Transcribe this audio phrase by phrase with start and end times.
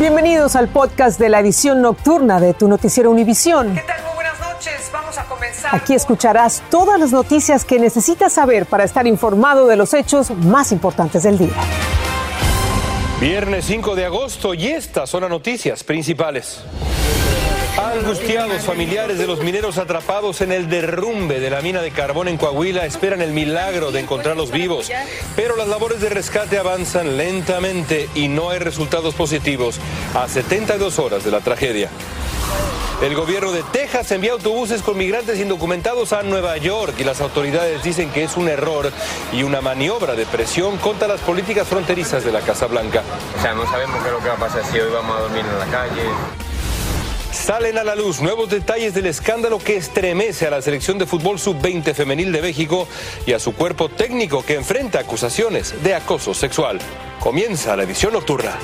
[0.00, 3.74] Bienvenidos al podcast de la edición nocturna de tu noticiero Univisión.
[3.74, 4.02] ¿Qué tal?
[4.02, 4.90] Muy buenas noches.
[4.90, 5.74] Vamos a comenzar.
[5.74, 10.72] Aquí escucharás todas las noticias que necesitas saber para estar informado de los hechos más
[10.72, 11.52] importantes del día.
[13.20, 16.62] Viernes 5 de agosto y estas son las noticias principales.
[17.80, 22.36] Angustiados familiares de los mineros atrapados en el derrumbe de la mina de carbón en
[22.36, 24.92] Coahuila esperan el milagro de encontrarlos vivos,
[25.34, 29.80] pero las labores de rescate avanzan lentamente y no hay resultados positivos
[30.14, 31.88] a 72 horas de la tragedia.
[33.02, 37.82] El gobierno de Texas envía autobuses con migrantes indocumentados a Nueva York y las autoridades
[37.82, 38.92] dicen que es un error
[39.32, 43.02] y una maniobra de presión contra las políticas fronterizas de la Casa Blanca.
[43.38, 45.20] O sea, no sabemos qué es lo que va a pasar si hoy vamos a
[45.20, 46.02] dormir en la calle.
[47.32, 51.38] Salen a la luz nuevos detalles del escándalo que estremece a la selección de fútbol
[51.38, 52.88] sub-20 femenil de México
[53.26, 56.78] y a su cuerpo técnico que enfrenta acusaciones de acoso sexual.
[57.20, 58.58] Comienza la edición nocturna.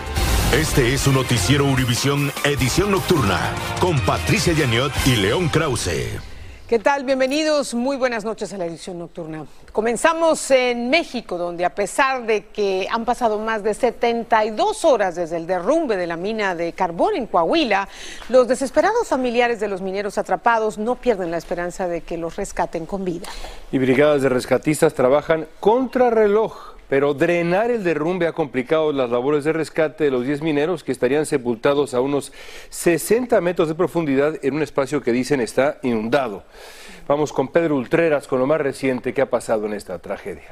[0.52, 6.35] Este es su noticiero Univisión Edición Nocturna con Patricia Yaniot y León Krause.
[6.68, 7.04] ¿Qué tal?
[7.04, 7.74] Bienvenidos.
[7.74, 9.46] Muy buenas noches a la edición nocturna.
[9.70, 15.36] Comenzamos en México, donde a pesar de que han pasado más de 72 horas desde
[15.36, 17.88] el derrumbe de la mina de carbón en Coahuila,
[18.30, 22.84] los desesperados familiares de los mineros atrapados no pierden la esperanza de que los rescaten
[22.84, 23.28] con vida.
[23.70, 29.44] Y brigadas de rescatistas trabajan contra reloj pero drenar el derrumbe ha complicado las labores
[29.44, 32.32] de rescate de los 10 mineros que estarían sepultados a unos
[32.70, 36.44] 60 metros de profundidad en un espacio que dicen está inundado.
[37.08, 40.50] Vamos con Pedro Ultreras con lo más reciente que ha pasado en esta tragedia.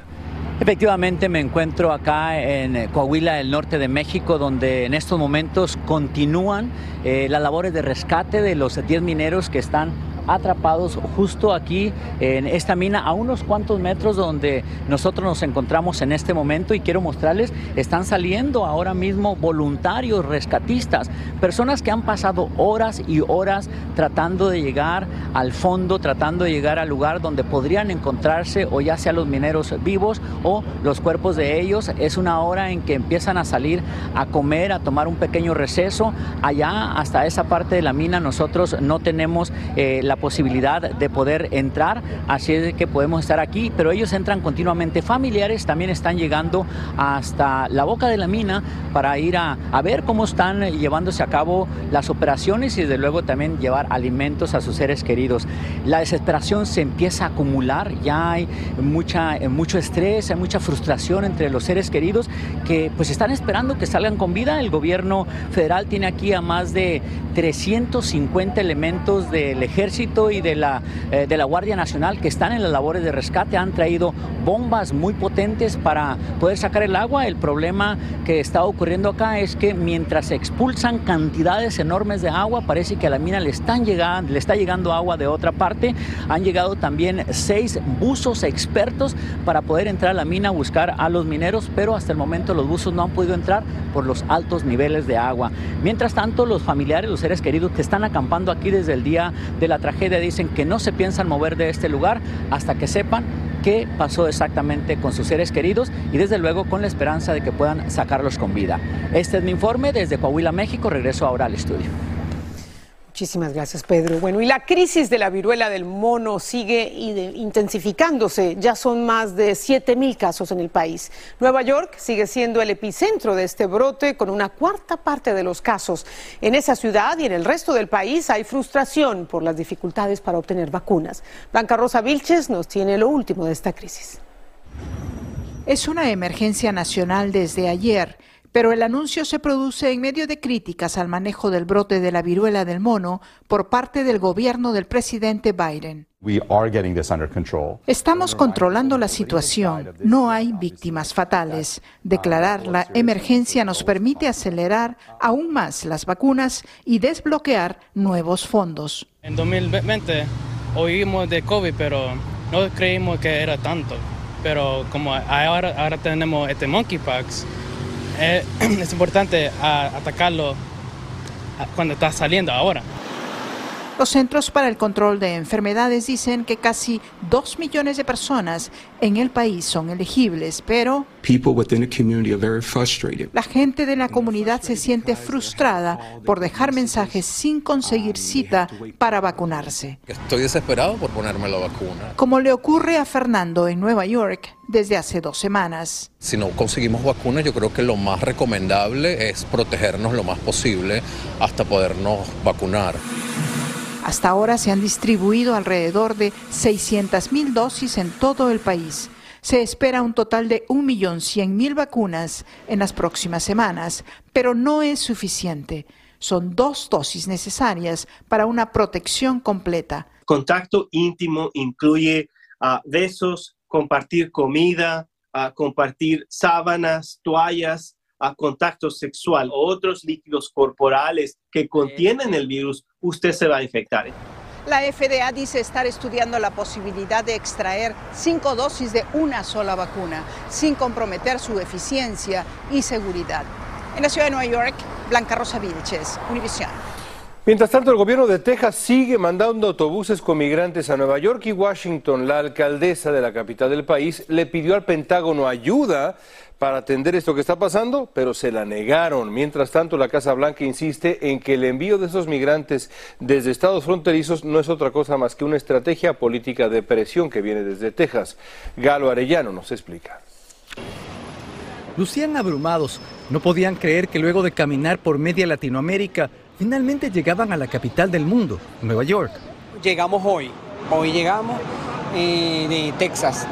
[0.59, 6.71] Efectivamente me encuentro acá en Coahuila, el norte de México, donde en estos momentos continúan
[7.03, 9.91] eh, las labores de rescate de los 10 mineros que están
[10.27, 16.11] atrapados justo aquí en esta mina a unos cuantos metros donde nosotros nos encontramos en
[16.11, 21.09] este momento y quiero mostrarles, están saliendo ahora mismo voluntarios rescatistas,
[21.39, 26.79] personas que han pasado horas y horas tratando de llegar al fondo, tratando de llegar
[26.79, 31.59] al lugar donde podrían encontrarse o ya sea los mineros vivos o los cuerpos de
[31.59, 31.91] ellos.
[31.97, 33.81] Es una hora en que empiezan a salir
[34.13, 36.13] a comer, a tomar un pequeño receso.
[36.41, 41.49] Allá hasta esa parte de la mina nosotros no tenemos eh, la posibilidad de poder
[41.51, 45.01] entrar, así es que podemos estar aquí, pero ellos entran continuamente.
[45.01, 46.65] Familiares también están llegando
[46.97, 51.27] hasta la boca de la mina para ir a, a ver cómo están llevándose a
[51.27, 55.47] cabo las operaciones y desde luego también llevar alimentos a sus seres queridos.
[55.85, 58.47] La desesperación se empieza a acumular, ya hay
[58.81, 62.29] mucha, mucho estrés, hay mucha frustración entre los seres queridos
[62.65, 64.59] que pues están esperando que salgan con vida.
[64.59, 67.01] El gobierno federal tiene aquí a más de
[67.35, 72.61] 350 elementos del ejército y de la, eh, de la Guardia Nacional que están en
[72.61, 73.57] las labores de rescate.
[73.57, 74.13] Han traído
[74.45, 77.25] bombas muy potentes para poder sacar el agua.
[77.25, 82.61] El problema que está ocurriendo acá es que mientras se expulsan cantidades enormes de agua,
[82.61, 85.95] parece que a la mina le, están llegando, le está llegando agua de otra parte.
[86.29, 91.09] Han llegado también seis buzos expertos para poder entrar a la mina a buscar a
[91.09, 94.63] los mineros, pero hasta el momento los buzos no han podido entrar por los altos
[94.65, 95.51] niveles de agua.
[95.83, 99.67] Mientras tanto, los familiares, los seres queridos que están acampando aquí desde el día de
[99.67, 103.23] la tragedia dicen que no se piensan mover de este lugar hasta que sepan
[103.63, 107.51] qué pasó exactamente con sus seres queridos y desde luego con la esperanza de que
[107.51, 108.79] puedan sacarlos con vida.
[109.13, 110.89] Este es mi informe desde Coahuila, México.
[110.89, 112.14] Regreso ahora al estudio.
[113.15, 114.19] Muchísimas gracias, Pedro.
[114.19, 118.57] Bueno, y la crisis de la viruela del mono sigue intensificándose.
[118.59, 121.13] Ya son más de 7 mil casos en el país.
[121.39, 125.61] Nueva York sigue siendo el epicentro de este brote con una cuarta parte de los
[125.61, 126.05] casos.
[126.41, 130.37] En esa ciudad y en el resto del país hay frustración por las dificultades para
[130.37, 131.23] obtener vacunas.
[131.53, 134.19] Blanca Rosa Vilches nos tiene lo último de esta crisis.
[135.65, 138.17] Es una emergencia nacional desde ayer
[138.55, 142.21] pero el anuncio se produce en medio de críticas al manejo del brote de la
[142.21, 146.07] viruela del mono por parte del gobierno del presidente Biden.
[147.85, 149.93] Estamos controlando la situación.
[149.99, 151.81] No hay víctimas fatales.
[152.01, 159.05] Declarar la emergencia nos permite acelerar aún más las vacunas y desbloquear nuevos fondos.
[159.21, 160.23] En 2020
[160.77, 162.07] oímos de COVID, pero
[162.53, 163.95] no creímos que era tanto.
[164.43, 167.45] Pero como ahora, ahora tenemos este monkeypox,
[168.79, 170.55] es importante atacarlo
[171.75, 172.81] cuando está saliendo ahora.
[173.97, 176.99] Los Centros para el Control de Enfermedades dicen que casi
[177.29, 178.69] dos millones de personas
[178.99, 181.05] en el país son elegibles, pero
[183.31, 189.21] la gente de la comunidad se siente frustrada por dejar mensajes sin conseguir cita para
[189.21, 189.97] vacunarse.
[190.05, 192.13] Estoy desesperado por ponerme la vacuna.
[192.17, 196.11] Como le ocurre a Fernando en Nueva York desde hace dos semanas.
[196.19, 201.01] Si no conseguimos vacunas, yo creo que lo más recomendable es protegernos lo más posible
[201.39, 202.95] hasta podernos vacunar.
[204.05, 209.09] Hasta ahora se han distribuido alrededor de 600.000 dosis en todo el país.
[209.41, 215.87] Se espera un total de 1.100.000 vacunas en las próximas semanas, pero no es suficiente.
[216.19, 220.07] Son dos dosis necesarias para una protección completa.
[220.25, 222.29] Contacto íntimo incluye
[222.61, 231.37] uh, besos, compartir comida, uh, compartir sábanas, toallas, a contacto sexual o otros líquidos corporales
[231.51, 234.07] que contienen el virus, usted se va a infectar.
[234.67, 240.23] La FDA dice estar estudiando la posibilidad de extraer cinco dosis de una sola vacuna,
[240.49, 243.43] sin comprometer su eficiencia y seguridad.
[243.95, 244.75] En la ciudad de Nueva York,
[245.09, 246.69] Blanca Rosa Vilches, Univision.
[247.45, 251.51] Mientras tanto, el gobierno de Texas sigue mandando autobuses con migrantes a Nueva York y
[251.51, 252.27] Washington.
[252.27, 256.17] La alcaldesa de la capital del país le pidió al Pentágono ayuda
[256.59, 259.33] para atender esto que está pasando, pero se la negaron.
[259.33, 263.83] Mientras tanto, la Casa Blanca insiste en que el envío de esos migrantes desde estados
[263.83, 267.91] fronterizos no es otra cosa más que una estrategia política de presión que viene desde
[267.91, 268.37] Texas.
[268.77, 270.21] Galo Arellano nos explica.
[271.97, 272.99] Lucían abrumados,
[273.29, 278.11] no podían creer que luego de caminar por media Latinoamérica, finalmente llegaban a la capital
[278.11, 279.31] del mundo, Nueva York.
[279.81, 280.51] Llegamos hoy,
[280.91, 281.59] hoy llegamos
[282.13, 283.47] eh, de Texas,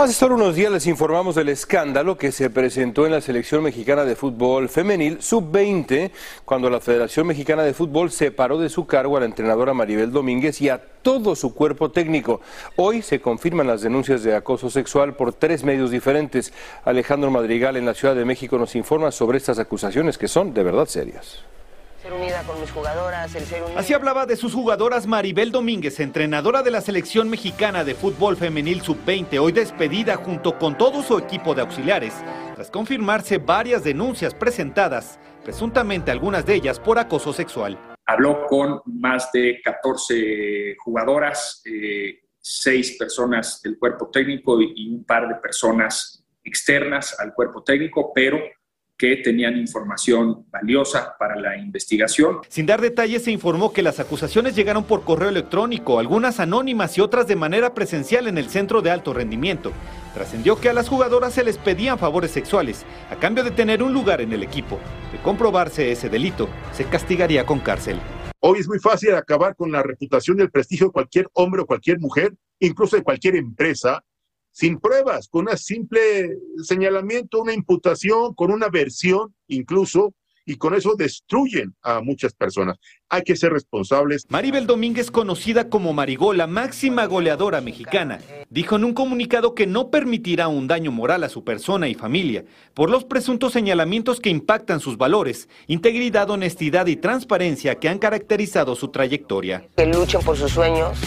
[0.00, 4.04] Hace solo unos días les informamos del escándalo que se presentó en la selección mexicana
[4.04, 6.12] de fútbol femenil sub-20
[6.44, 10.60] cuando la Federación Mexicana de Fútbol separó de su cargo a la entrenadora Maribel Domínguez
[10.60, 12.40] y a todo su cuerpo técnico.
[12.76, 16.52] Hoy se confirman las denuncias de acoso sexual por tres medios diferentes.
[16.84, 20.62] Alejandro Madrigal en la Ciudad de México nos informa sobre estas acusaciones que son de
[20.62, 21.42] verdad serias.
[23.76, 28.82] Así hablaba de sus jugadoras Maribel Domínguez, entrenadora de la selección mexicana de fútbol femenil
[28.82, 32.14] sub-20, hoy despedida junto con todo su equipo de auxiliares,
[32.54, 37.76] tras confirmarse varias denuncias presentadas, presuntamente algunas de ellas por acoso sexual.
[38.06, 45.26] Habló con más de 14 jugadoras, eh, seis personas del cuerpo técnico y un par
[45.26, 48.38] de personas externas al cuerpo técnico, pero
[48.98, 52.40] que tenían información valiosa para la investigación.
[52.48, 57.00] Sin dar detalles, se informó que las acusaciones llegaron por correo electrónico, algunas anónimas y
[57.00, 59.72] otras de manera presencial en el centro de alto rendimiento.
[60.14, 63.94] Trascendió que a las jugadoras se les pedían favores sexuales a cambio de tener un
[63.94, 64.80] lugar en el equipo.
[65.12, 68.00] De comprobarse ese delito, se castigaría con cárcel.
[68.40, 71.66] Hoy es muy fácil acabar con la reputación y el prestigio de cualquier hombre o
[71.66, 74.02] cualquier mujer, incluso de cualquier empresa,
[74.58, 80.94] sin pruebas, con un simple señalamiento, una imputación, con una versión incluso, y con eso
[80.96, 82.78] destruyen a muchas personas.
[83.08, 84.24] Hay que ser responsables.
[84.30, 88.18] Maribel Domínguez, conocida como Marigola, máxima goleadora mexicana,
[88.50, 92.44] dijo en un comunicado que no permitirá un daño moral a su persona y familia
[92.74, 98.74] por los presuntos señalamientos que impactan sus valores, integridad, honestidad y transparencia que han caracterizado
[98.74, 99.68] su trayectoria.
[99.76, 100.98] Que luchen por sus sueños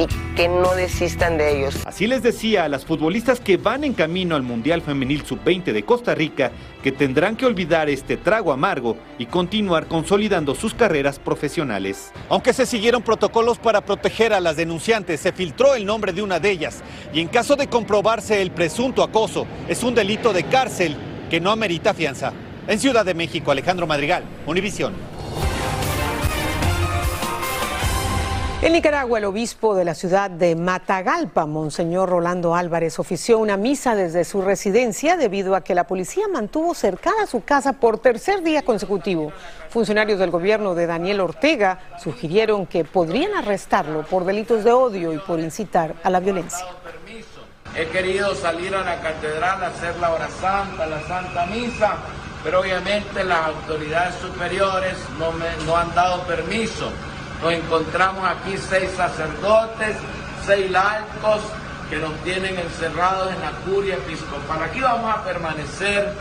[0.00, 1.76] y que no desistan de ellos.
[1.84, 5.82] Así les decía a las futbolistas que van en camino al Mundial Femenil Sub-20 de
[5.84, 6.52] Costa Rica
[6.82, 12.12] que tendrán que olvidar este trago amargo y continuar consolidando sus carreras profesionales.
[12.28, 16.40] Aunque se siguieron protocolos para proteger a las denunciantes, se filtró el nombre de una
[16.40, 20.96] de ellas y en caso de comprobarse el presunto acoso, es un delito de cárcel
[21.28, 22.32] que no amerita fianza.
[22.66, 24.92] En Ciudad de México, Alejandro Madrigal, Univisión.
[28.62, 33.94] En Nicaragua, el obispo de la ciudad de Matagalpa, Monseñor Rolando Álvarez, ofició una misa
[33.94, 38.60] desde su residencia debido a que la policía mantuvo cercada su casa por tercer día
[38.60, 39.32] consecutivo.
[39.70, 45.18] Funcionarios del gobierno de Daniel Ortega sugirieron que podrían arrestarlo por delitos de odio y
[45.18, 46.66] por incitar a la violencia.
[47.74, 51.96] He querido salir a la catedral a hacer la hora santa, la santa misa,
[52.44, 56.92] pero obviamente las autoridades superiores no me no han dado permiso.
[57.42, 59.96] Nos encontramos aquí seis sacerdotes,
[60.46, 61.40] seis laicos
[61.88, 64.62] que nos tienen encerrados en la curia episcopal.
[64.62, 66.12] Aquí vamos a permanecer.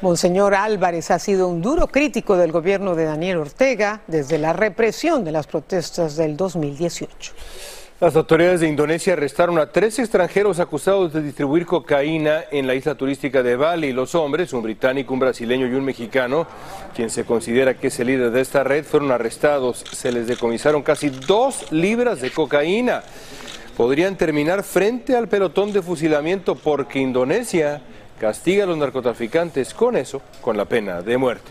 [0.00, 5.24] Monseñor Álvarez ha sido un duro crítico del gobierno de Daniel Ortega desde la represión
[5.24, 7.32] de las protestas del 2018.
[7.98, 12.94] Las autoridades de Indonesia arrestaron a tres extranjeros acusados de distribuir cocaína en la isla
[12.94, 13.94] turística de Bali.
[13.94, 16.46] Los hombres, un británico, un brasileño y un mexicano,
[16.94, 19.82] quien se considera que es el líder de esta red, fueron arrestados.
[19.92, 23.02] Se les decomisaron casi dos libras de cocaína.
[23.78, 27.80] Podrían terminar frente al pelotón de fusilamiento porque Indonesia
[28.20, 31.50] castiga a los narcotraficantes con eso, con la pena de muerte.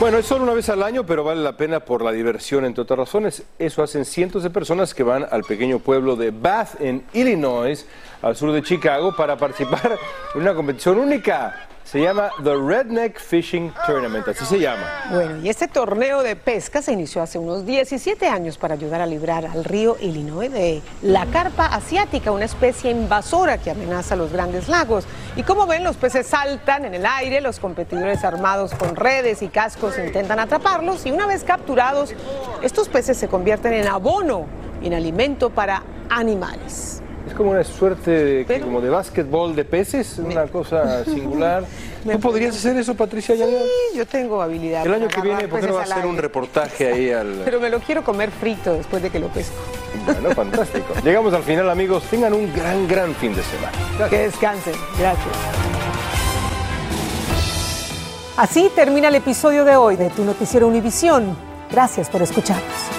[0.00, 2.82] Bueno, es solo una vez al año, pero vale la pena por la diversión, entre
[2.82, 3.44] otras razones.
[3.60, 7.86] Eso hacen cientos de personas que van al pequeño pueblo de Bath, en Illinois,
[8.20, 9.96] al sur de Chicago, para participar
[10.34, 11.68] en una competición única.
[11.84, 15.04] Se llama The Redneck Fishing Tournament, así se llama.
[15.10, 19.06] Bueno, y este torneo de pesca se inició hace unos 17 años para ayudar a
[19.06, 24.68] librar al río Illinois de la carpa asiática, una especie invasora que amenaza los grandes
[24.68, 25.04] lagos.
[25.36, 29.48] Y como ven, los peces saltan en el aire, los competidores armados con redes y
[29.48, 32.14] cascos intentan atraparlos y una vez capturados,
[32.62, 34.46] estos peces se convierten en abono,
[34.82, 37.03] en alimento para animales.
[37.26, 41.64] Es como una suerte de, como de básquetbol de peces, una cosa singular.
[42.12, 43.34] ¿Tú podrías hacer eso, Patricia?
[43.34, 43.42] Sí,
[43.96, 44.86] yo tengo habilidad.
[44.86, 47.42] El año que viene, ¿por qué no vas a hacer un reportaje ahí al...
[47.44, 49.56] Pero me lo quiero comer frito después de que lo pesco.
[50.04, 50.92] Bueno, fantástico.
[51.04, 52.02] Llegamos al final, amigos.
[52.10, 54.10] Tengan un gran, gran fin de semana.
[54.10, 54.74] Que descansen.
[54.98, 55.34] Gracias.
[58.36, 61.36] Así termina el episodio de hoy de Tu Noticiero Univisión.
[61.70, 62.93] Gracias por escucharnos.